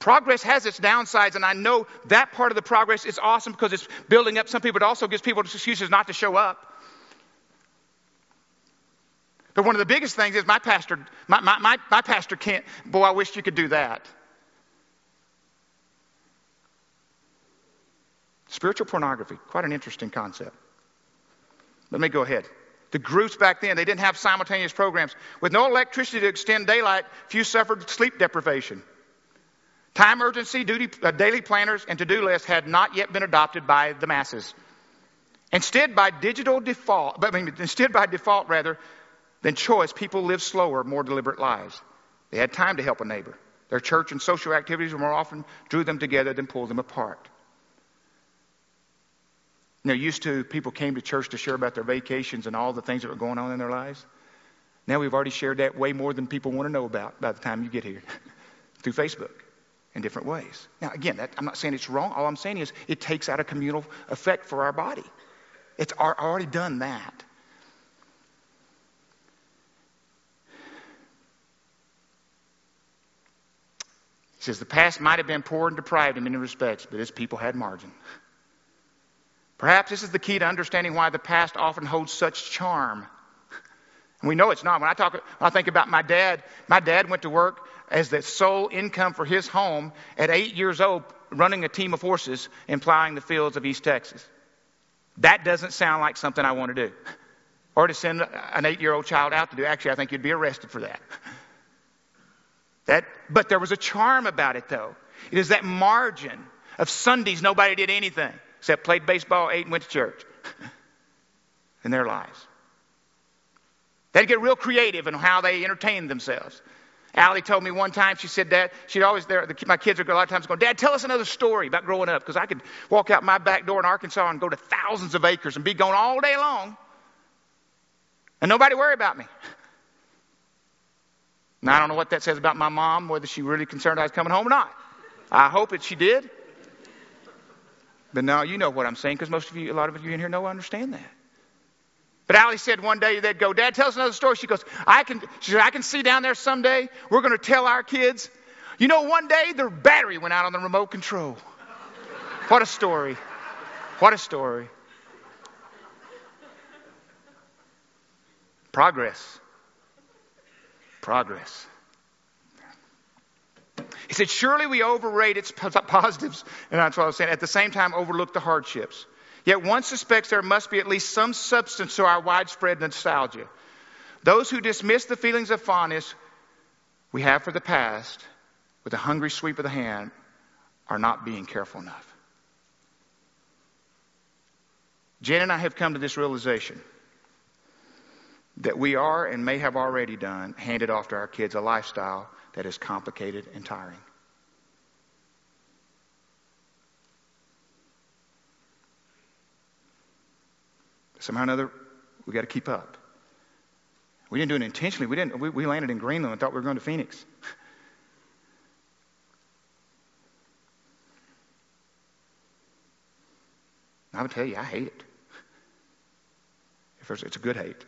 [0.00, 3.72] Progress has its downsides, and I know that part of the progress is awesome because
[3.72, 4.76] it's building up some people.
[4.76, 6.73] It also gives people excuses not to show up.
[9.54, 12.64] But one of the biggest things is my pastor, my, my, my, my pastor can't,
[12.84, 14.06] boy, I wish you could do that.
[18.48, 20.54] Spiritual pornography, quite an interesting concept.
[21.90, 22.44] Let me go ahead.
[22.90, 25.14] The groups back then, they didn't have simultaneous programs.
[25.40, 28.82] With no electricity to extend daylight, few suffered sleep deprivation.
[29.94, 33.92] Time urgency, duty, uh, daily planners, and to-do lists had not yet been adopted by
[33.92, 34.54] the masses.
[35.52, 38.78] Instead, by digital default, but I mean, instead by default rather
[39.44, 41.80] than choice, people lived slower, more deliberate lives.
[42.30, 43.38] They had time to help a neighbor.
[43.68, 47.28] Their church and social activities more often drew them together than pulled them apart.
[49.84, 52.72] You know, used to people came to church to share about their vacations and all
[52.72, 54.06] the things that were going on in their lives.
[54.86, 57.40] Now we've already shared that way more than people want to know about by the
[57.40, 58.02] time you get here
[58.82, 59.42] through Facebook
[59.94, 60.68] in different ways.
[60.80, 62.12] Now, again, that, I'm not saying it's wrong.
[62.16, 65.04] All I'm saying is it takes out a communal effect for our body.
[65.76, 67.23] It's already done that.
[74.44, 77.38] Says the past might have been poor and deprived in many respects, but its people
[77.38, 77.92] had margin.
[79.58, 83.06] Perhaps this is the key to understanding why the past often holds such charm.
[84.20, 84.80] And we know it's not.
[84.80, 88.08] When I talk, when I think about my dad, my dad went to work as
[88.08, 92.48] the sole income for his home at eight years old, running a team of horses
[92.68, 94.26] and plowing the fields of East Texas.
[95.18, 96.94] That doesn't sound like something I want to do.
[97.76, 99.64] Or to send an eight year old child out to do.
[99.64, 101.00] Actually, I think you'd be arrested for that.
[102.86, 104.94] That, but there was a charm about it, though.
[105.30, 106.38] It is that margin
[106.78, 110.24] of Sundays nobody did anything except played baseball, ate, and went to church
[111.84, 112.46] in their lives.
[114.12, 116.62] They'd get real creative in how they entertained themselves.
[117.14, 120.10] Allie told me one time, she said, Dad, she'd always, there, the, my kids are
[120.10, 122.22] a lot of times going, Dad, tell us another story about growing up.
[122.22, 125.24] Because I could walk out my back door in Arkansas and go to thousands of
[125.24, 126.76] acres and be gone all day long.
[128.40, 129.24] And nobody worry about me.
[131.64, 134.02] Now, I don't know what that says about my mom, whether she really concerned I
[134.02, 134.70] was coming home or not.
[135.32, 136.28] I hope that she did.
[138.12, 140.12] But now you know what I'm saying because most of you, a lot of you
[140.12, 141.10] in here know I understand that.
[142.26, 144.36] But Allie said one day they'd go, Dad, tell us another story.
[144.36, 147.38] She goes, I can, she said, I can see down there someday we're going to
[147.38, 148.28] tell our kids,
[148.78, 151.38] you know, one day their battery went out on the remote control.
[152.48, 153.16] What a story.
[154.00, 154.68] What a story.
[158.70, 159.40] Progress
[161.04, 161.66] progress.
[164.08, 167.46] He said, Surely we overrate its positives, and that's what I was saying, at the
[167.46, 169.04] same time overlook the hardships.
[169.44, 173.46] Yet one suspects there must be at least some substance to our widespread nostalgia.
[174.22, 176.14] Those who dismiss the feelings of fondness
[177.12, 178.24] we have for the past
[178.82, 180.10] with a hungry sweep of the hand
[180.88, 182.10] are not being careful enough.
[185.20, 186.80] Jen and I have come to this realization
[188.58, 192.28] that we are and may have already done handed off to our kids a lifestyle
[192.54, 193.98] that is complicated and tiring.
[201.18, 201.70] Somehow or another,
[202.26, 202.96] we got to keep up.
[204.30, 205.06] We didn't do it intentionally.
[205.06, 205.40] We didn't.
[205.40, 207.24] We, we landed in Greenland and thought we were going to Phoenix.
[214.12, 215.02] I would tell you, I hate it.
[217.08, 217.84] It's a good hate.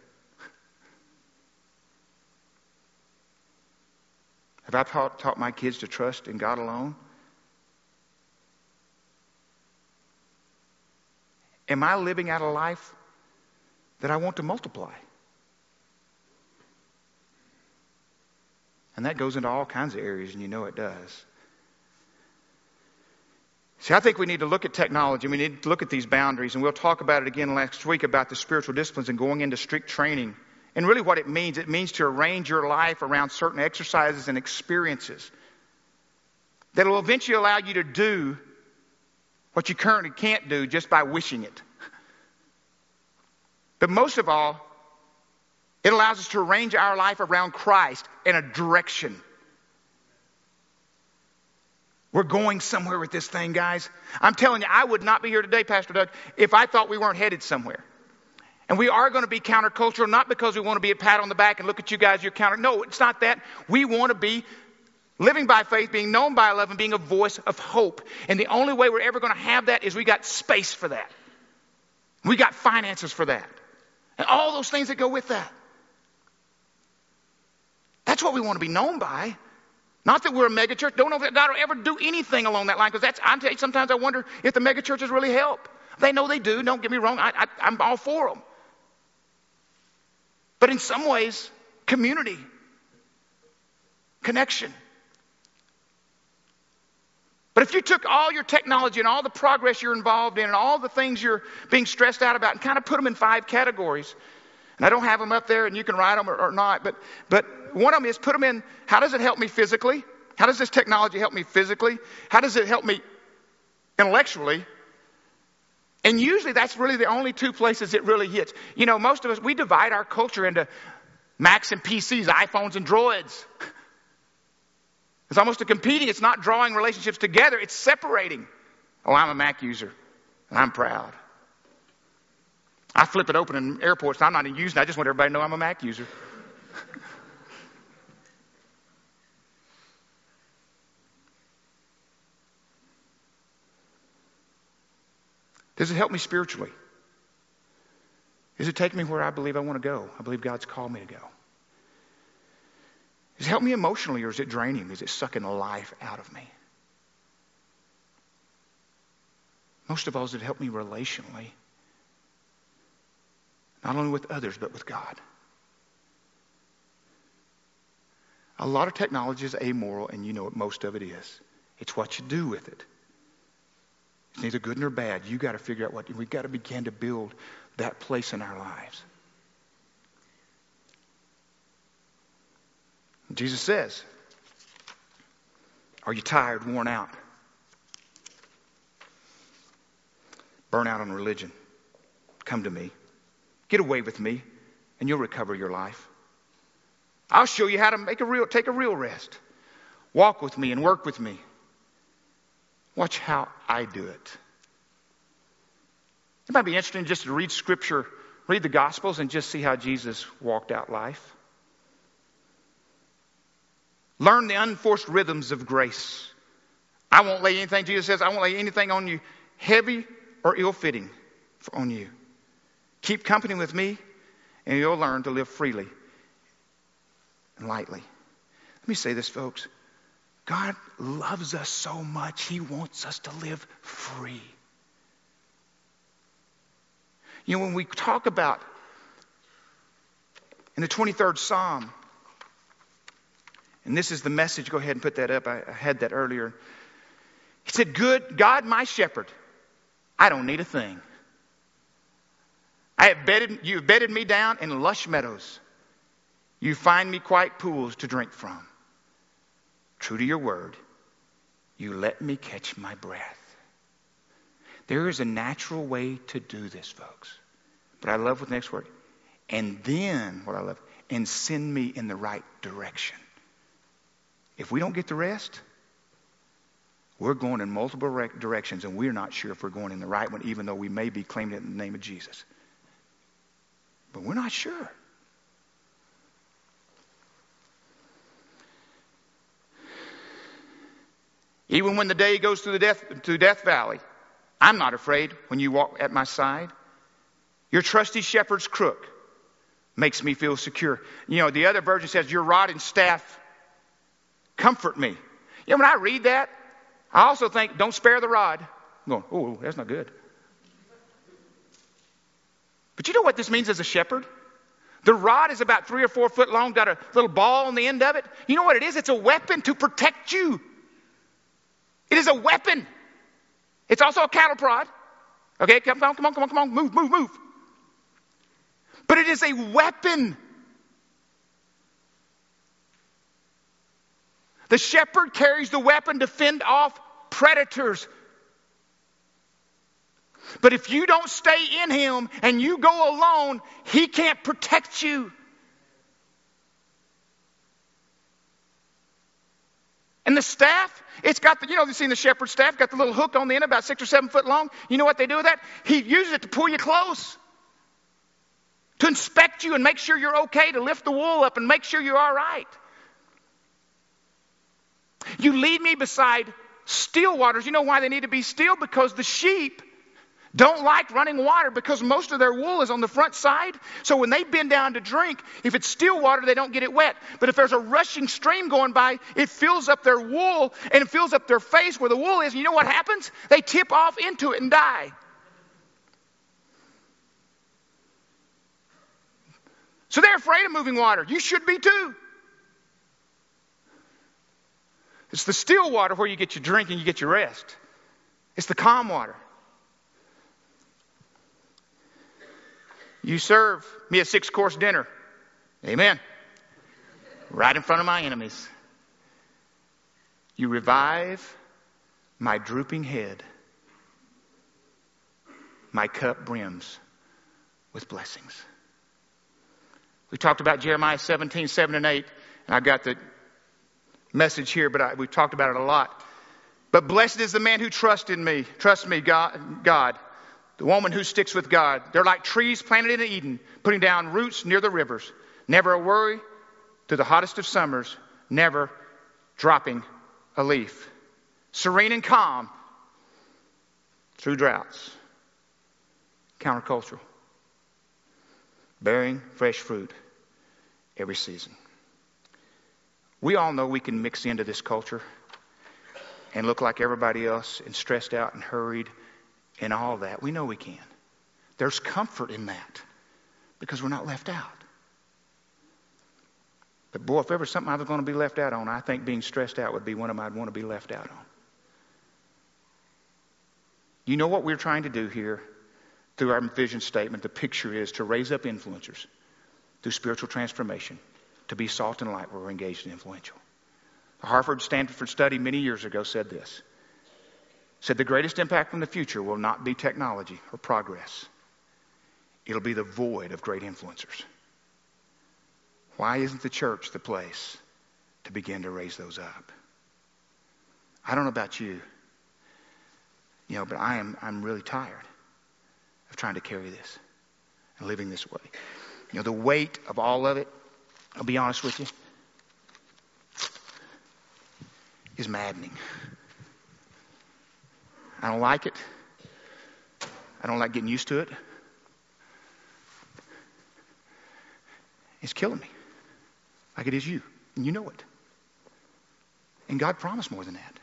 [4.66, 6.96] Have I taught, taught my kids to trust in God alone?
[11.68, 12.94] Am I living out a life
[14.00, 14.92] that I want to multiply?
[18.96, 21.24] And that goes into all kinds of areas, and you know it does.
[23.78, 25.28] See, I think we need to look at technology.
[25.28, 28.02] We need to look at these boundaries, and we'll talk about it again next week
[28.02, 30.34] about the spiritual disciplines and going into strict training
[30.76, 34.36] and really, what it means, it means to arrange your life around certain exercises and
[34.36, 35.30] experiences
[36.74, 38.36] that will eventually allow you to do
[39.54, 41.62] what you currently can't do just by wishing it.
[43.78, 44.60] But most of all,
[45.82, 49.18] it allows us to arrange our life around Christ in a direction.
[52.12, 53.88] We're going somewhere with this thing, guys.
[54.20, 56.98] I'm telling you, I would not be here today, Pastor Doug, if I thought we
[56.98, 57.82] weren't headed somewhere.
[58.68, 61.20] And we are going to be countercultural, not because we want to be a pat
[61.20, 62.56] on the back and look at you guys, you're counter.
[62.56, 63.40] No, it's not that.
[63.68, 64.44] We want to be
[65.18, 68.02] living by faith, being known by love, and being a voice of hope.
[68.28, 70.88] And the only way we're ever going to have that is we got space for
[70.88, 71.10] that.
[72.24, 73.48] We got finances for that.
[74.18, 75.52] And all those things that go with that.
[78.04, 79.36] That's what we want to be known by.
[80.04, 80.96] Not that we're a megachurch.
[80.96, 83.56] Don't know if God will ever do anything along that line because that's, I'm you,
[83.58, 85.68] sometimes I wonder if the megachurches really help.
[85.98, 86.62] They know they do.
[86.62, 87.18] Don't get me wrong.
[87.18, 88.42] I, I, I'm all for them.
[90.58, 91.50] But in some ways,
[91.86, 92.38] community,
[94.22, 94.72] connection.
[97.54, 100.54] But if you took all your technology and all the progress you're involved in and
[100.54, 103.46] all the things you're being stressed out about and kind of put them in five
[103.46, 104.14] categories,
[104.76, 106.84] and I don't have them up there and you can write them or, or not,
[106.84, 106.96] but,
[107.30, 110.04] but one of them is put them in how does it help me physically?
[110.36, 111.98] How does this technology help me physically?
[112.28, 113.00] How does it help me
[113.98, 114.66] intellectually?
[116.06, 118.52] And usually that's really the only two places it really hits.
[118.76, 120.68] You know, most of us, we divide our culture into
[121.36, 123.44] Macs and PCs, iPhones and droids.
[125.28, 126.06] It's almost a competing.
[126.06, 128.46] It's not drawing relationships together, it's separating.
[129.04, 129.92] Oh, I'm a Mac user,
[130.48, 131.12] and I'm proud.
[132.94, 134.82] I flip it open in airports, I'm not even using it.
[134.82, 136.06] I just want everybody to know I'm a Mac user.
[145.76, 146.70] Does it help me spiritually?
[148.58, 150.08] Does it take me where I believe I want to go?
[150.18, 151.20] I believe God's called me to go.
[153.38, 154.94] Does it help me emotionally or is it draining me?
[154.94, 156.48] Is it sucking life out of me?
[159.88, 161.50] Most of all, does it help me relationally?
[163.84, 165.20] Not only with others, but with God.
[168.58, 171.40] A lot of technology is amoral, and you know what most of it is.
[171.78, 172.84] It's what you do with it.
[174.36, 175.22] It's neither good nor bad.
[175.24, 177.32] You got to figure out what we've got to begin to build
[177.78, 179.02] that place in our lives.
[183.32, 184.02] Jesus says,
[186.04, 187.08] Are you tired, worn out?
[190.70, 191.50] Burn out on religion.
[192.44, 192.90] Come to me.
[193.70, 194.42] Get away with me,
[195.00, 196.06] and you'll recover your life.
[197.30, 199.38] I'll show you how to make a real, take a real rest.
[200.12, 201.38] Walk with me and work with me.
[202.96, 204.36] Watch how I do it.
[206.48, 208.06] It might be interesting just to read scripture,
[208.46, 211.34] read the gospels, and just see how Jesus walked out life.
[214.18, 216.26] Learn the unforced rhythms of grace.
[217.12, 219.20] I won't lay anything, Jesus says, I won't lay anything on you
[219.58, 220.06] heavy
[220.42, 221.10] or ill fitting
[221.72, 222.08] on you.
[223.02, 223.98] Keep company with me,
[224.64, 225.86] and you'll learn to live freely
[227.58, 228.00] and lightly.
[228.82, 229.68] Let me say this, folks.
[230.46, 234.42] God loves us so much, He wants us to live free.
[237.44, 238.60] You know, when we talk about
[240.76, 241.90] in the 23rd Psalm,
[243.84, 245.46] and this is the message, go ahead and put that up.
[245.46, 246.52] I, had that earlier.
[247.64, 249.28] He said, Good God, my shepherd,
[250.18, 251.00] I don't need a thing.
[252.98, 255.60] I have bedded, you have bedded me down in lush meadows.
[256.58, 258.66] You find me quiet pools to drink from.
[259.98, 260.76] True to your word,
[261.76, 263.56] you let me catch my breath.
[264.86, 267.36] There is a natural way to do this, folks.
[268.00, 268.86] But I love what the next word.
[269.48, 270.80] And then, what I love,
[271.10, 273.18] and send me in the right direction.
[274.56, 275.60] If we don't get the rest,
[277.18, 280.30] we're going in multiple directions and we're not sure if we're going in the right
[280.30, 282.44] one, even though we may be claiming it in the name of Jesus.
[284.12, 284.90] But we're not sure.
[291.68, 293.98] Even when the day goes through the death, through Death Valley,
[294.60, 296.70] I'm not afraid when you walk at my side.
[297.70, 299.06] Your trusty shepherd's crook
[299.96, 301.00] makes me feel secure.
[301.26, 303.40] You know, the other version says, Your rod and staff
[304.56, 305.08] comfort me.
[305.08, 305.16] You
[305.70, 306.48] know, when I read that,
[307.12, 308.60] I also think, Don't spare the rod.
[308.60, 310.10] I'm going, Oh, that's not good.
[312.94, 314.24] But you know what this means as a shepherd?
[315.04, 317.86] The rod is about three or four foot long, got a little ball on the
[317.86, 318.24] end of it.
[318.48, 318.96] You know what it is?
[318.96, 320.60] It's a weapon to protect you.
[322.16, 322.86] It is a weapon.
[323.90, 324.88] It's also a cattle prod.
[325.60, 327.30] Okay, come on, come on, come on, come on, move, move, move.
[329.06, 330.34] But it is a weapon.
[334.70, 336.98] The shepherd carries the weapon to fend off
[337.28, 338.08] predators.
[340.62, 343.60] But if you don't stay in him and you go alone,
[343.92, 345.32] he can't protect you.
[350.26, 352.96] And the staff, it's got the, you know, you've seen the shepherd's staff, got the
[352.96, 354.68] little hook on the end, about six or seven foot long.
[354.88, 355.60] You know what they do with that?
[355.84, 357.38] He uses it to pull you close,
[358.98, 361.84] to inspect you and make sure you're okay, to lift the wool up and make
[361.84, 362.66] sure you're all right.
[365.38, 366.52] You lead me beside
[366.86, 367.64] still waters.
[367.64, 368.74] You know why they need to be still?
[368.76, 369.82] Because the sheep
[370.56, 373.74] don't like running water because most of their wool is on the front side.
[374.02, 376.92] So when they bend down to drink, if it's still water, they don't get it
[376.92, 377.14] wet.
[377.38, 381.10] But if there's a rushing stream going by, it fills up their wool and it
[381.10, 382.54] fills up their face where the wool is.
[382.54, 383.30] And you know what happens?
[383.50, 385.12] They tip off into it and die.
[390.08, 391.26] So they're afraid of moving water.
[391.28, 392.14] You should be too.
[395.32, 397.76] It's the still water where you get your drink and you get your rest.
[398.56, 399.36] It's the calm water.
[403.26, 405.08] You serve me a six course dinner.
[405.84, 406.20] Amen.
[407.50, 408.68] Right in front of my enemies.
[410.54, 411.56] You revive
[412.38, 413.42] my drooping head.
[415.90, 417.00] My cup brims
[417.92, 418.62] with blessings.
[420.30, 422.24] We talked about Jeremiah 17, 7 and 8,
[422.68, 423.16] and I got the
[424.32, 426.22] message here, but I, we've talked about it a lot.
[426.92, 430.16] But blessed is the man who trusts in me, Trust me, God, God
[430.78, 432.02] the woman who sticks with God.
[432.12, 435.32] They're like trees planted in Eden, putting down roots near the rivers.
[435.68, 436.38] Never a worry
[437.08, 438.16] through the hottest of summers,
[438.50, 438.90] never
[439.56, 440.02] dropping
[440.56, 441.10] a leaf.
[441.72, 442.68] Serene and calm
[444.38, 445.10] through droughts.
[446.60, 447.20] countercultural,
[449.00, 450.12] bearing fresh fruit
[451.16, 451.74] every season.
[453.40, 455.22] We all know we can mix into this culture
[456.54, 459.08] and look like everybody else and stressed out and hurried
[459.80, 460.42] and all that.
[460.42, 460.98] We know we can.
[461.78, 463.02] There's comfort in that
[463.78, 464.70] because we're not left out.
[467.12, 469.24] But boy, if ever something I was going to be left out on, I think
[469.24, 471.44] being stressed out would be one of them I'd want to be left out on.
[474.26, 475.62] You know what we're trying to do here
[476.36, 477.42] through our vision statement?
[477.42, 479.24] The picture is to raise up influencers
[480.02, 481.18] through spiritual transformation,
[481.68, 483.56] to be salt and light where we're engaged and influential.
[484.40, 486.82] The Harvard Stanford study many years ago said this.
[488.00, 491.46] Said the greatest impact in the future will not be technology or progress.
[492.66, 494.42] It'll be the void of great influencers.
[496.16, 497.76] Why isn't the church the place
[498.44, 499.72] to begin to raise those up?
[501.26, 502.00] I don't know about you,
[503.68, 505.24] you know, but I am I'm really tired
[506.30, 507.18] of trying to carry this
[507.98, 508.60] and living this way.
[509.32, 510.68] You know, the weight of all of it,
[511.34, 512.06] I'll be honest with you,
[515.36, 515.92] is maddening.
[518.42, 518.94] I don't like it.
[520.62, 521.48] I don't like getting used to it.
[525.42, 525.86] It's killing me
[526.96, 527.42] like it is you.
[527.76, 528.24] And you know it.
[529.88, 530.98] And God promised more than that.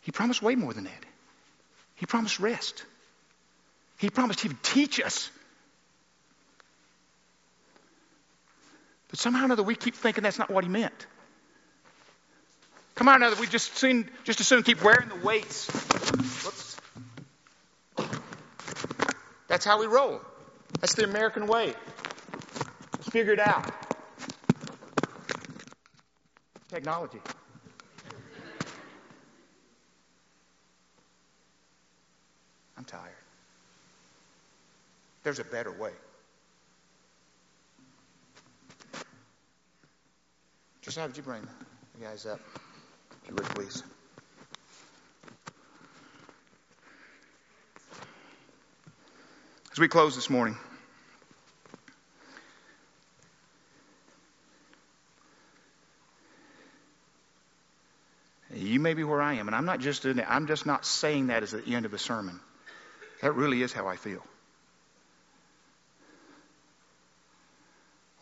[0.00, 1.04] He promised way more than that.
[1.96, 2.84] He promised rest.
[3.98, 5.30] He promised He would teach us.
[9.08, 11.06] But somehow or another, we keep thinking that's not what He meant.
[12.96, 15.68] Come on, another, we just soon, just as soon keep wearing the weights.
[16.42, 16.76] Whoops.
[19.48, 20.22] That's how we roll.
[20.80, 21.74] That's the American way.
[22.94, 23.70] Let's figure it out.
[26.70, 27.20] Technology.
[32.78, 33.12] I'm tired.
[35.22, 35.92] There's a better way.
[40.80, 41.42] Just would you bring
[41.98, 42.40] the guys up?
[43.26, 43.82] If you would, please.
[49.72, 50.56] As we close this morning,
[58.54, 61.42] You may be where I am, and I'm not just I'm just not saying that
[61.42, 62.40] as the end of a sermon.
[63.20, 64.24] That really is how I feel.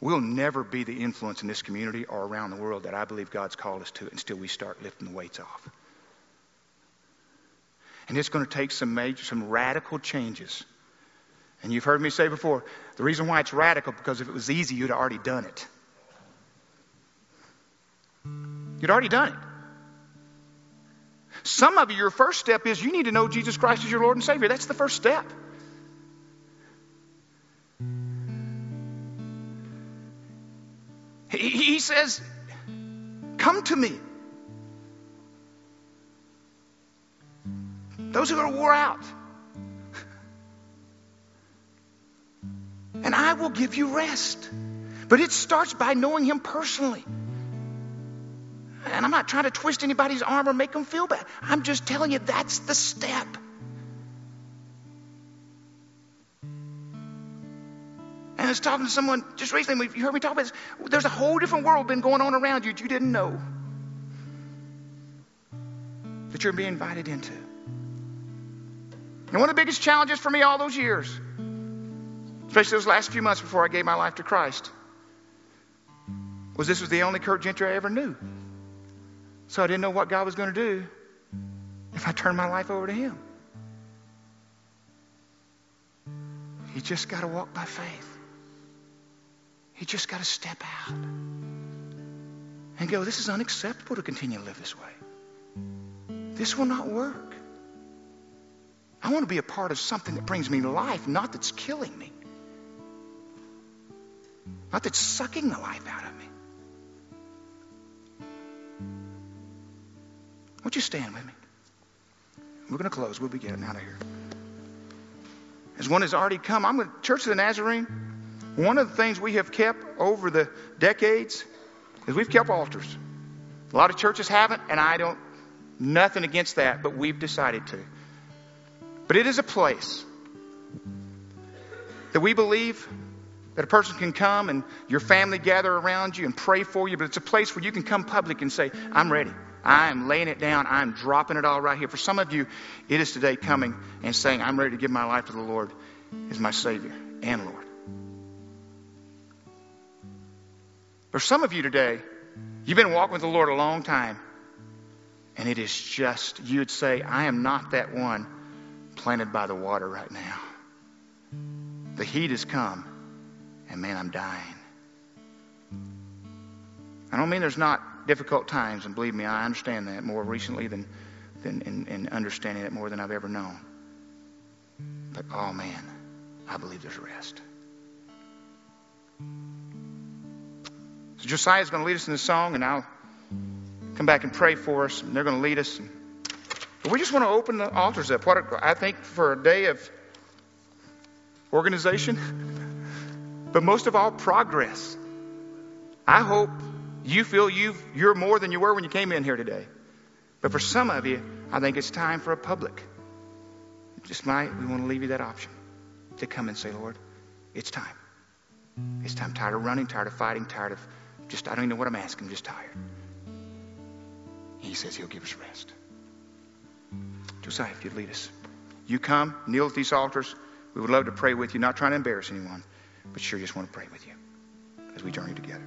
[0.05, 3.31] We'll never be the influence in this community or around the world that I believe
[3.31, 5.71] God's called us to until we start lifting the weights off.
[8.07, 10.63] And it's going to take some major, some radical changes.
[11.63, 14.51] And you've heard me say before, the reason why it's radical because if it was
[14.51, 15.67] easy, you'd already done it.
[18.27, 19.39] You'd already done it.
[21.45, 24.03] Some of you, your first step is you need to know Jesus Christ as your
[24.03, 24.49] Lord and Savior.
[24.49, 25.25] That's the first step.
[31.37, 32.21] He, he says,
[33.39, 33.93] Come to me.
[37.99, 39.05] Those who are wore out.
[43.03, 44.49] And I will give you rest.
[45.09, 47.05] But it starts by knowing Him personally.
[48.87, 51.25] And I'm not trying to twist anybody's arm or make them feel bad.
[51.43, 53.27] I'm just telling you that's the step.
[58.45, 60.53] And I was talking to someone just recently, you heard me talk about this.
[60.91, 63.41] There's a whole different world been going on around you that you didn't know
[66.29, 67.33] that you're being invited into.
[67.33, 71.09] And one of the biggest challenges for me all those years,
[72.49, 74.71] especially those last few months before I gave my life to Christ,
[76.55, 78.15] was this was the only Kurt Gentry I ever knew.
[79.49, 80.87] So I didn't know what God was going to do
[81.95, 83.19] if I turned my life over to Him.
[86.75, 88.14] You just got to walk by faith.
[89.79, 90.95] You just got to step out
[92.79, 94.89] and go, this is unacceptable to continue to live this way.
[96.35, 97.35] This will not work.
[99.03, 101.97] I want to be a part of something that brings me life, not that's killing
[101.99, 102.11] me,
[104.73, 106.25] not that's sucking the life out of me.
[110.65, 111.33] Won't you stand with me?
[112.71, 113.21] We're going to close.
[113.21, 113.99] We'll be getting out of here.
[115.79, 118.14] As one has already come, I'm going to Church of the Nazarene.
[118.57, 120.49] One of the things we have kept over the
[120.79, 121.45] decades
[122.07, 122.97] is we've kept altars.
[123.73, 125.19] A lot of churches haven't, and I don't,
[125.81, 127.79] nothing against that, but we've decided to.
[129.09, 130.05] But it is a place
[132.13, 132.89] that we believe
[133.57, 136.97] that a person can come and your family gather around you and pray for you,
[136.97, 139.33] but it's a place where you can come public and say, I'm ready.
[139.65, 140.67] I am laying it down.
[140.69, 141.89] I'm dropping it all right here.
[141.89, 142.47] For some of you,
[142.89, 145.73] it is today coming and saying, I'm ready to give my life to the Lord
[146.31, 146.93] as my Savior
[147.23, 147.64] and Lord.
[151.15, 152.01] For some of you today,
[152.65, 154.19] you've been walking with the Lord a long time,
[155.37, 158.27] and it is just, you would say, I am not that one
[158.97, 160.41] planted by the water right now.
[161.95, 162.85] The heat has come,
[163.71, 164.57] and man, I'm dying.
[167.13, 170.67] I don't mean there's not difficult times, and believe me, I understand that more recently
[170.67, 170.85] than,
[171.45, 173.61] than in, in understanding it more than I've ever known.
[175.13, 175.85] But oh man,
[176.49, 177.41] I believe there's rest.
[181.29, 182.87] Josiah is going to lead us in the song, and I'll
[183.97, 185.03] come back and pray for us.
[185.03, 185.81] And they're going to lead us.
[186.83, 188.27] But we just want to open the altars up.
[188.27, 189.91] What I think for a day of
[191.53, 192.19] organization,
[193.53, 194.97] but most of all, progress.
[196.07, 196.51] I hope
[197.05, 199.67] you feel you you're more than you were when you came in here today.
[200.43, 202.83] But for some of you, I think it's time for a public.
[204.03, 205.51] Just might we want to leave you that option
[206.19, 206.99] to come and say, Lord,
[207.55, 207.97] it's time.
[209.03, 209.33] It's time.
[209.33, 210.81] Tired of running, tired of fighting, tired of
[211.29, 212.27] just I don't even know what I'm asking.
[212.27, 212.71] I'm just tired.
[214.61, 215.73] He says He'll give us rest.
[217.43, 218.31] Josiah, if you'd lead us.
[218.87, 220.35] You come, kneel at these altars.
[220.75, 222.63] We would love to pray with you, not trying to embarrass anyone,
[223.13, 224.13] but sure just want to pray with you
[224.97, 225.65] as we journey together.